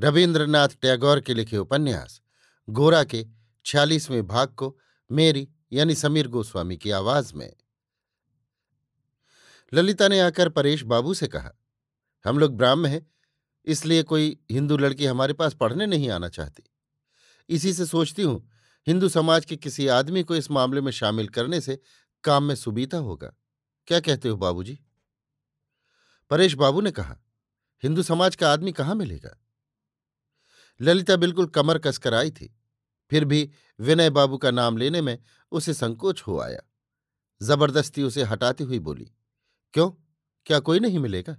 [0.00, 2.20] रविन्द्रनाथ टैगोर के लिखे उपन्यास,
[2.68, 3.24] गोरा के
[3.66, 4.76] छियालीसवें भाग को
[5.10, 7.52] मेरी यानी समीर गोस्वामी की आवाज़ में।
[9.72, 11.52] ललिता ने आकर परेश बाबू से कहा,
[12.24, 13.06] हम लोग ब्राह्म हैं,
[13.66, 16.62] इसलिए कोई हिंदू लड़की हमारे पास पढ़ने नहीं आना चाहती।
[17.48, 18.50] इसी से सोचती हूँ,
[18.86, 21.78] हिंदू समाज के किसी आदमी को इस मामले में शामिल करने से
[22.24, 23.32] काम में सुबीता होगा।
[23.88, 24.78] क्या कहते हो बाबूजी?
[26.30, 27.16] परेश बाबू ने कहा,
[27.82, 29.36] हिंदू समाज का आदमी कहाँ मिलेगा?
[30.80, 32.54] ललिता बिल्कुल कमर कसकर आई थी।
[33.10, 35.18] फिर भी विनय बाबू का नाम लेने में
[35.52, 36.60] उसे संकोच हो आया।
[37.40, 39.10] ज़बरदस्ती उसे हटाती हुई बोली,
[39.74, 39.90] क्यों?
[40.46, 41.36] क्या कोई नहीं मिलेगा?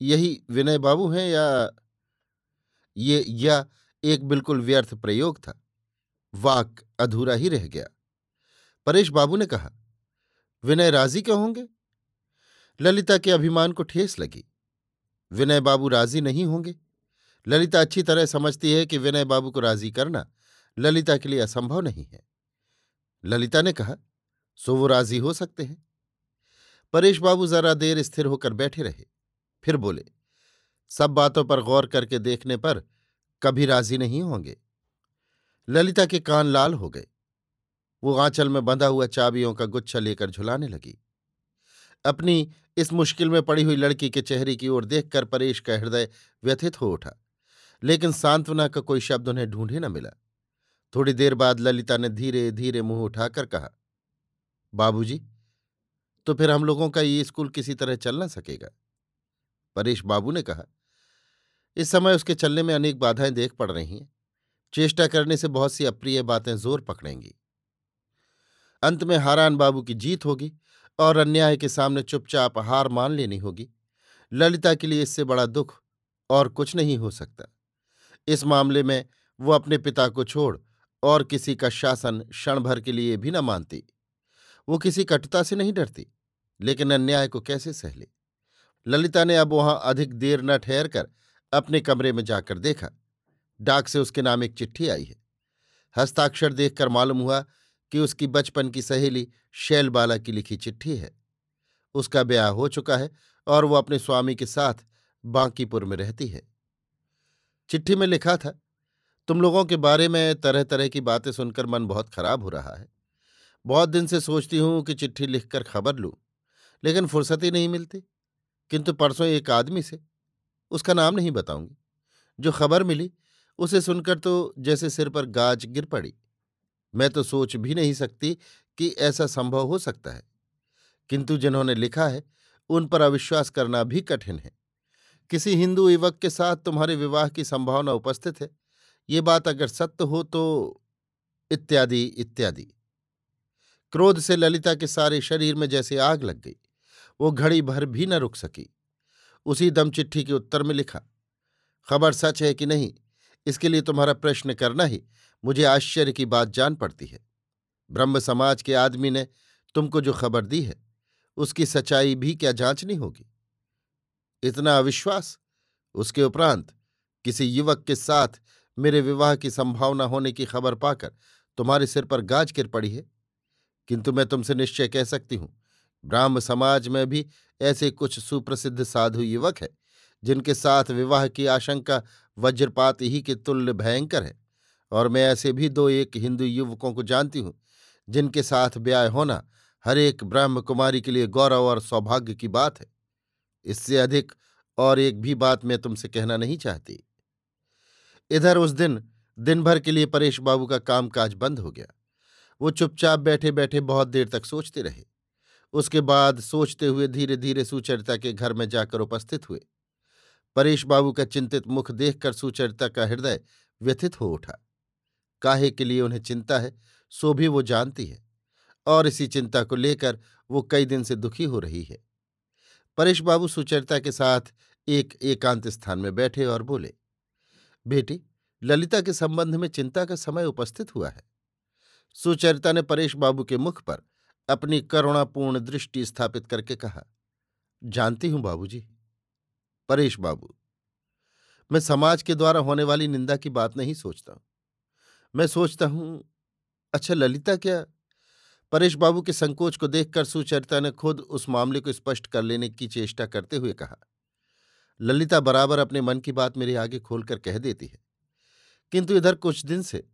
[0.00, 1.70] यही विनय बाबू हैं या
[2.96, 3.64] ये, या
[4.04, 5.58] एक बिल्कुल व्यर्थ प्रयोग था।
[6.34, 7.86] वाक अधूरा ही रह गया।
[8.86, 9.70] परेश बाबू ने कहा,
[10.64, 11.66] विनय राज़ी क्यों होंगे?
[12.80, 14.44] ललिता के अभिमान को ठेस लगी।
[15.32, 16.74] विनय बाबू राज़ी नहीं होंगे।
[17.46, 20.26] ललिता अच्छी तरह समझती है कि विनय बाबू को राज़ी करना
[20.78, 22.22] ललिता के लिए असंभव नहीं है।
[23.24, 23.96] ललिता ने कहा,
[24.56, 25.86] सो वो राज़ी हो सकते हैं।
[26.92, 29.06] परेश बाबू जरा देर स्थिर होकर बैठे रहे,
[29.64, 30.04] फिर बोले,
[30.90, 32.82] सब बातों पर गौर करके देखने पर
[33.42, 34.60] कभी राज़ी नहीं होंगे।
[35.68, 37.06] ललिता के कान लाल हो गए।
[38.02, 40.98] वो आंचल में बंधा हुआ चाबियों का गुच्छा लेकर झुलाने लगी।
[42.04, 46.08] अपनी इस मुश्किल में पड़ी हुई लड़की के चेहरे की ओर देखकर परेश का हृदय
[46.44, 47.21] व्यथित हो उठा।
[47.82, 50.10] लेकिन सांत्वना का कोई शब्द उन्हें ढूंढे न मिला।
[50.94, 53.70] थोड़ी देर बाद ललिता ने धीरे धीरे मुँह उठाकर कहा,
[54.72, 55.20] बाबूजी
[56.26, 58.68] तो फिर हम लोगों का ये स्कूल किसी तरह चल ना सकेगा?
[59.76, 60.64] परेश बाबू ने कहा,
[61.76, 64.10] इस समय उसके चलने में अनेक बाधाएँ देख पड़ रही हैं।
[64.74, 67.34] चेष्टा करने से बहुत सी अप्रिय बातें ज़ोर पकड़ेंगी।
[68.82, 70.52] अंत में हारान बाबू की जीत होगी
[70.98, 73.68] और अन्याय के सामने चुपचाप हार मान लेनी होगी।
[74.32, 75.74] ललिता के लिए इससे बड़ा दुख
[76.30, 77.51] और कुछ नहीं हो सकता।
[78.28, 79.04] इस मामले में
[79.40, 80.56] वो अपने पिता को छोड़
[81.02, 83.82] और किसी का शासन क्षण भर के लिए भी न मानती।
[84.68, 86.06] वो किसी कटुता से नहीं डरती,
[86.60, 88.08] लेकिन अन्याय को कैसे सह ले
[88.86, 91.08] ललिता ने अब वहाँ अधिक देर न ठहर कर
[91.52, 92.88] अपने कमरे में जाकर देखा।
[93.60, 95.16] डाक से उसके नाम एक चिट्ठी आई है।
[95.96, 97.44] हस्ताक्षर देखकर मालूम हुआ
[97.92, 101.10] कि उसकी बचपन की सहेली शैलबाला की लिखी चिट्ठी है।
[101.94, 103.10] उसका ब्याह हो चुका है
[103.46, 104.74] और वो अपने स्वामी के साथ
[105.24, 106.51] बांकीपुर में रहती है।
[107.72, 108.60] चिट्ठी में लिखा था,
[109.28, 112.74] तुम लोगों के बारे में तरह तरह की बातें सुनकर मन बहुत खराब हो रहा
[112.76, 112.88] है।
[113.66, 116.12] बहुत दिन से सोचती हूँ कि चिट्ठी लिखकर खबर लूँ,
[116.84, 118.00] लेकिन फुर्सत ही नहीं मिलती।
[118.70, 120.00] किंतु परसों एक आदमी से,
[120.70, 121.76] उसका नाम नहीं बताऊँगी।
[122.40, 123.12] जो खबर मिली,
[123.58, 126.14] उसे सुनकर तो जैसे सिर पर गाज गिर पड़ी।
[126.94, 128.38] मैं तो सोच भी नहीं सकती
[128.78, 130.22] कि ऐसा संभव हो सकता है।
[131.08, 132.24] किंतु जिन्होंने लिखा है,
[132.68, 134.61] उन पर अविश्वास करना भी कठिन है।
[135.30, 138.48] किसी हिंदू युवक के साथ तुम्हारे विवाह की संभावना उपस्थित है।
[139.08, 140.82] ये बात अगर सत्य हो तो
[141.50, 142.66] इत्यादि इत्यादि।
[143.92, 146.56] क्रोध से ललिता के सारे शरीर में जैसे आग लग गई।
[147.20, 148.68] वो घड़ी भर भी न रुक सकी।
[149.46, 151.00] उसी दम चिट्ठी के उत्तर में लिखा,
[151.88, 152.92] खबर सच है कि नहीं?
[153.46, 155.02] इसके लिए तुम्हारा प्रश्न करना ही।
[155.44, 157.20] मुझे आश्चर्य की बात जान पड़ती है।
[157.90, 159.26] ब्रह्म समाज के आदमी ने
[159.74, 160.82] तुमको जो खबर दी है,
[161.36, 163.31] उसकी सच्चाई भी क्या जांचनी होगी?
[164.42, 165.38] इतना अविश्वास?
[165.94, 166.72] उसके उपरांत,
[167.24, 168.40] किसी युवक के साथ
[168.78, 171.12] मेरे विवाह की संभावना होने की खबर पाकर
[171.58, 173.04] तुम्हारे सिर पर गाज गिर पड़ी है?
[173.88, 175.54] किंतु मैं तुमसे निश्चय कह सकती हूँ,
[176.04, 177.26] ब्राह्म समाज में भी
[177.60, 179.68] ऐसे कुछ सुप्रसिद्ध साधु युवक है,
[180.22, 182.02] जिनके साथ विवाह की आशंका
[182.38, 184.40] वज्रपात ही के तुल्य भयंकर है।
[184.92, 187.54] और मैं ऐसे भी दो एक हिंदू युवकों को जानती हूँ,
[188.08, 189.42] जिनके साथ ब्याह होना
[189.84, 192.91] हर एक ब्रह्म कुमारी के लिए गौरव और सौभाग्य की बात है।
[193.64, 194.32] इससे अधिक
[194.78, 197.08] और एक भी बात मैं तुमसे कहना नहीं चाहती।
[198.30, 201.86] इधर उस दिन दिन भर के लिए परेश बाबू का कामकाज बंद हो गया।
[202.60, 205.04] वो चुपचाप बैठे बैठे बहुत देर तक सोचते रहे।
[205.72, 209.60] उसके बाद सोचते हुए धीरे धीरे सुचरिता के घर में जाकर उपस्थित हुए।
[210.56, 213.40] परेश बाबू का चिंतित मुख देखकर सुचरिता का हृदय
[213.82, 214.66] व्यथित हो उठा।
[215.42, 216.80] काहे के लिए उन्हें चिंता है,
[217.10, 218.26] सो भी वो जानती है।
[218.86, 220.18] और इसी चिंता को लेकर
[220.50, 222.11] वो कई दिन से दुखी हो रही है।
[222.98, 224.52] परेश बाबू सुचरिता के साथ
[224.88, 226.92] एक एकांत स्थान में बैठे और बोले,
[227.86, 228.20] बेटी,
[228.62, 231.22] ललिता के संबंध में चिंता का समय उपस्थित हुआ है।
[232.16, 234.02] सुचरिता ने परेश बाबू के मुख पर
[234.48, 237.04] अपनी करुणापूर्ण दृष्टि स्थापित करके कहा,
[237.82, 238.84] जानती हूँ बाबूजी।
[239.88, 240.54] परेश बाबू,
[241.70, 244.40] मैं समाज के द्वारा होने वाली निंदा की बात नहीं सोचता।
[245.34, 246.22] मैं सोचता हूँ
[246.94, 247.84] अच्छा ललिता क्या
[248.72, 252.68] परेश बाबू के संकोच को देखकर सुचरिता ने खुद उस मामले को स्पष्ट कर लेने
[252.68, 253.96] की चेष्टा करते हुए कहा,
[255.00, 257.98] ललिता बराबर अपने मन की बात मेरे आगे खोलकर कह देती है।
[258.92, 260.04] किंतु इधर कुछ दिन से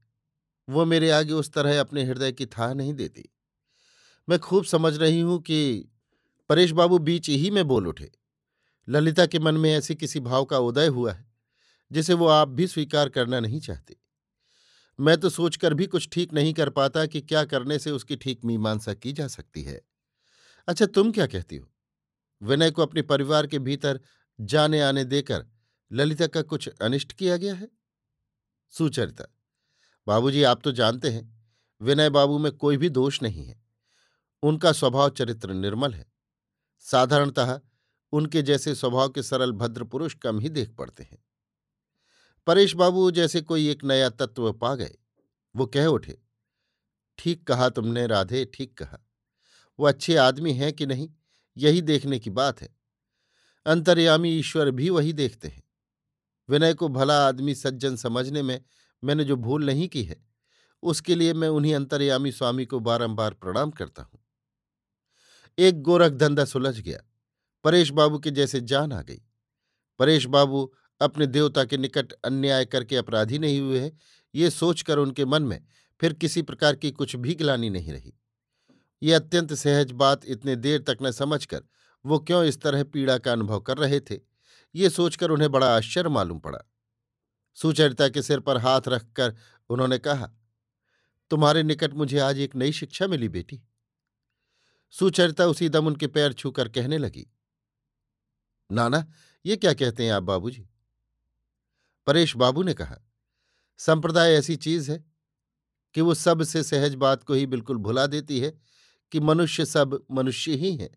[0.68, 3.28] वो मेरे आगे उस तरह अपने हृदय की था नहीं देती।
[4.28, 5.88] मैं खूब समझ रही हूँ कि
[6.50, 8.10] परेश बाबू बीच ही में बोल उठे।
[8.88, 11.26] ललिता के मन में ऐसी किसी भाव का उदय हुआ है,
[11.90, 13.96] जिसे वो आप भी स्वीकार करना नहीं चाहती।
[14.98, 18.44] मैं तो सोचकर भी कुछ ठीक नहीं कर पाता कि क्या करने से उसकी ठीक
[18.44, 19.80] मीमांसा की जा सकती है।
[20.68, 21.68] अच्छा तुम क्या कहती हो?
[22.42, 24.00] विनय को अपने परिवार के भीतर
[24.38, 25.46] जाने आने देकर
[25.90, 27.68] ललिता का कुछ अनिष्ट किया गया है?
[28.72, 29.24] सुचरिता,
[30.06, 31.50] बाबूजी आप तो जानते हैं,
[31.80, 33.60] विनय बाबू में कोई भी दोष नहीं है।
[34.42, 36.06] उनका स्वभाव चरित्र निर्मल है।
[36.84, 37.60] साधारणतः
[38.12, 41.18] उनके जैसे स्वभाव के सरल भद्र पुरुष कम ही देख पड़ते हैं।
[42.48, 44.94] परेश बाबू जैसे कोई एक नया तत्व पा गए।
[45.56, 46.18] वो कह उठे,
[47.18, 48.98] ठीक कहा तुमने राधे, ठीक कहा।
[49.78, 51.08] वो अच्छे आदमी हैं कि नहीं,
[51.56, 52.68] यही देखने की बात है।
[53.66, 55.62] अंतर्यामी ईश्वर भी वही देखते हैं।
[56.48, 58.60] विनय को भला आदमी सज्जन समझने में
[59.04, 60.26] मैंने जो भूल नहीं की है,
[60.82, 64.20] उसके लिए मैं उन्हीं अंतर्यामी स्वामी को बारंबार प्रणाम करता हूँ।
[65.58, 67.00] एक गोरख धंधा सुलझ गया।
[67.64, 69.22] परेश बाबू के जैसे जान आ गई।
[69.98, 73.98] परेश बाबू अपने देवता के निकट अन्याय करके अपराधी नहीं हुए हैं।
[74.34, 75.60] ये सोचकर उनके मन में
[76.00, 78.12] फिर किसी प्रकार की कुछ भी गिलानी नहीं रही।
[79.02, 81.62] ये अत्यंत सहज बात इतने देर तक न समझकर
[82.04, 84.18] वो क्यों इस तरह पीड़ा का अनुभव कर रहे थे,
[84.74, 86.58] ये सोचकर उन्हें बड़ा आश्चर्य मालूम पड़ा।
[87.56, 89.34] सुचरिता के सिर पर हाथ रखकर
[89.70, 90.30] उन्होंने कहा,
[91.30, 93.60] तुम्हारे निकट मुझे आज एक नई शिक्षा मिली बेटी।
[94.94, 97.26] सुचरिता उसी दम उनके पैर छूकर कहने लगी,
[98.70, 99.04] नाना,
[99.44, 100.68] ये क्या कहते हैं आप बाबूजी?
[102.08, 102.96] परेश बाबू ने कहा,
[103.80, 105.04] संप्रदाय ऐसी चीज़ है
[105.94, 108.50] कि वो सबसे सहज बात को ही बिल्कुल भुला देती है
[109.12, 110.90] कि मनुष्य सब मनुष्य ही हैं।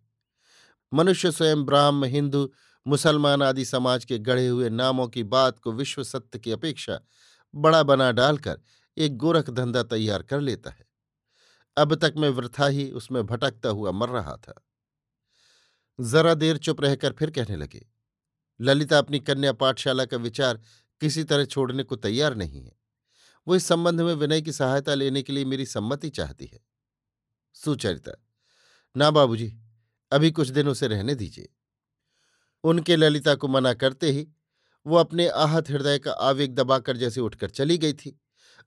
[0.94, 2.52] मनुष्य स्वयं ब्राह्म, हिंदू,
[2.86, 7.00] मुसलमान आदि समाज के गढ़े हुए नामों की बात को विश्व सत्य की अपेक्षा
[7.54, 8.62] बड़ा बना डालकर
[8.98, 10.86] एक गोरख धंधा तैयार कर लेता है।
[11.78, 14.62] अब तक मैं वृथा ही उसमें भटकता हुआ मर रहा था।
[16.00, 17.86] जरा देर चुप रहकर फिर कहने लगे,
[18.60, 20.60] ललिता अपनी कन्या पाठशाला का विचार
[21.02, 22.76] किसी तरह छोड़ने को तैयार नहीं है।
[23.48, 26.60] वो इस संबंध में विनय की सहायता लेने के लिए मेरी सम्मति चाहती है।
[27.54, 28.12] सुचरिता,
[28.98, 29.58] ना बाबूजी,
[30.12, 31.50] अभी कुछ दिन उसे रहने दीजिए।
[32.64, 34.28] उनके ललिता को मना करते ही
[34.86, 38.22] वो अपने आहत हृदय का आवेग दबाकर जैसे उठकर चली गई थी।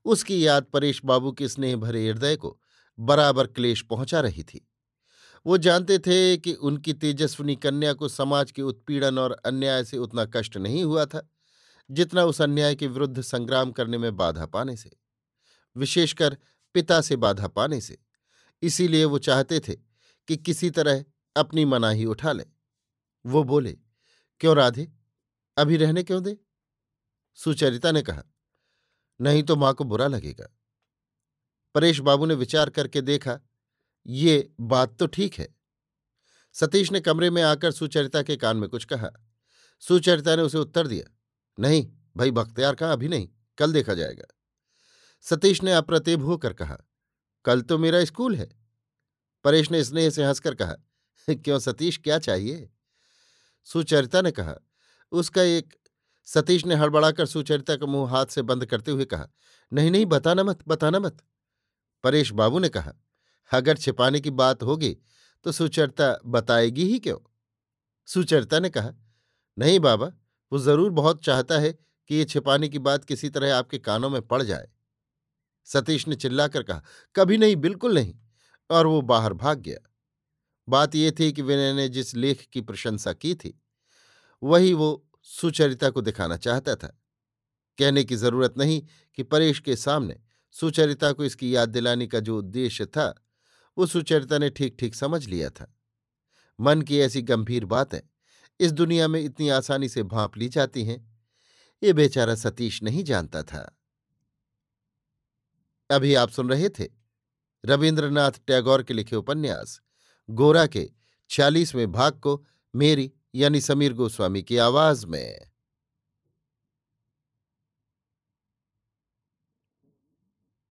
[0.04, 2.60] उसकी याद परेश बाबू के स्नेह भरे हृदय को
[2.98, 4.68] बराबर क्लेश पहुँचा रही थी।
[5.46, 10.24] वो जानते थे कि उनकी तेजस्विनी कन्या को समाज के उत्पीड़न और अन्याय से उतना
[10.24, 11.30] कष्ट नहीं हुआ था।
[11.90, 14.90] जितना उस अन्याय के विरुद्ध संग्राम करने में बाधा पाने से,
[15.76, 16.36] विशेषकर
[16.74, 17.98] पिता से बाधा पाने से।
[18.62, 19.74] इसीलिए वो चाहते थे
[20.28, 21.04] कि किसी तरह
[21.36, 22.44] अपनी मनाही उठा ले।
[23.26, 23.72] वो बोले,
[24.40, 24.92] क्यों राधे?
[25.56, 26.36] अभी रहने क्यों दे?
[27.34, 28.22] सुचरिता ने कहा,
[29.20, 30.46] नहीं तो माँ को बुरा लगेगा।
[31.74, 33.38] परेश बाबू ने विचार करके देखा,
[34.06, 35.54] ये बात तो ठीक है।
[36.52, 39.10] सतीश ने कमरे में आकर सुचरिता के कान में कुछ कहा।
[39.80, 41.10] सुचरिता ने उसे उत्तर दिया
[41.58, 42.92] नहीं, भाई बख्तियार कहा?
[42.92, 44.24] अभी नहीं, कल देखा जाएगा।
[45.24, 46.78] सतीश ने अप्रतिभ होकर कहा,
[47.44, 48.48] कल तो मेरा स्कूल है।
[49.44, 50.74] परेश ने स्नेह से हंसकर कहा,
[51.28, 52.70] क्यों सतीश, क्या चाहिए?
[53.64, 54.54] सुचरिता ने कहा,
[55.12, 55.74] उसका एक
[56.26, 59.28] सतीश ने हड़बड़ाकर सुचरिता का मुँह हाथ से बंद करते हुए कहा,
[59.72, 61.22] नहीं नहीं, बताना मत बताना मत।
[62.04, 62.92] परेश बाबू ने कहा,
[63.50, 64.96] अगर छिपाने की बात होगी
[65.44, 67.18] तो सुचरिता बताएगी ही क्यों?
[68.08, 68.92] सुचरिता ने कहा,
[69.58, 70.12] नहीं बाबा
[70.54, 74.22] वो ज़रूर बहुत चाहता है कि ये छिपाने की बात किसी तरह आपके कानों में
[74.22, 74.68] पड़ जाए।
[75.64, 76.82] सतीश ने चिल्लाकर कहा,
[77.14, 78.14] कभी नहीं, बिल्कुल नहीं।
[78.70, 79.78] और वो बाहर भाग गया।
[80.68, 83.62] बात यह थी कि विनय ने जिस लेख की प्रशंसा की थी,
[84.42, 87.00] वही वो सुचरिता को दिखाना चाहता था।
[87.78, 88.82] कहने की ज़रूरत नहीं
[89.14, 90.20] कि परेश के सामने
[90.50, 93.24] सुचरिता को इसकी याद दिलाने का जो उद्देश्य था,
[93.78, 95.76] वो सुचरिता ने ठीक ठीक समझ लिया था।
[96.60, 98.00] मन की ऐसी गंभीर बातें
[98.60, 101.18] इस दुनिया में इतनी आसानी से भांप ली जाती हैं।
[101.82, 103.78] ये बेचारा सतीश नहीं जानता था।
[105.90, 106.88] अभी आप सुन रहे थे
[107.64, 109.80] रविन्द्रनाथ टैगोर के लिखे उपन्यास,
[110.30, 110.90] गोरा के
[111.30, 115.53] छियालीसवें भाग को मेरी यानी समीर गोस्वामी की आवाज़ में।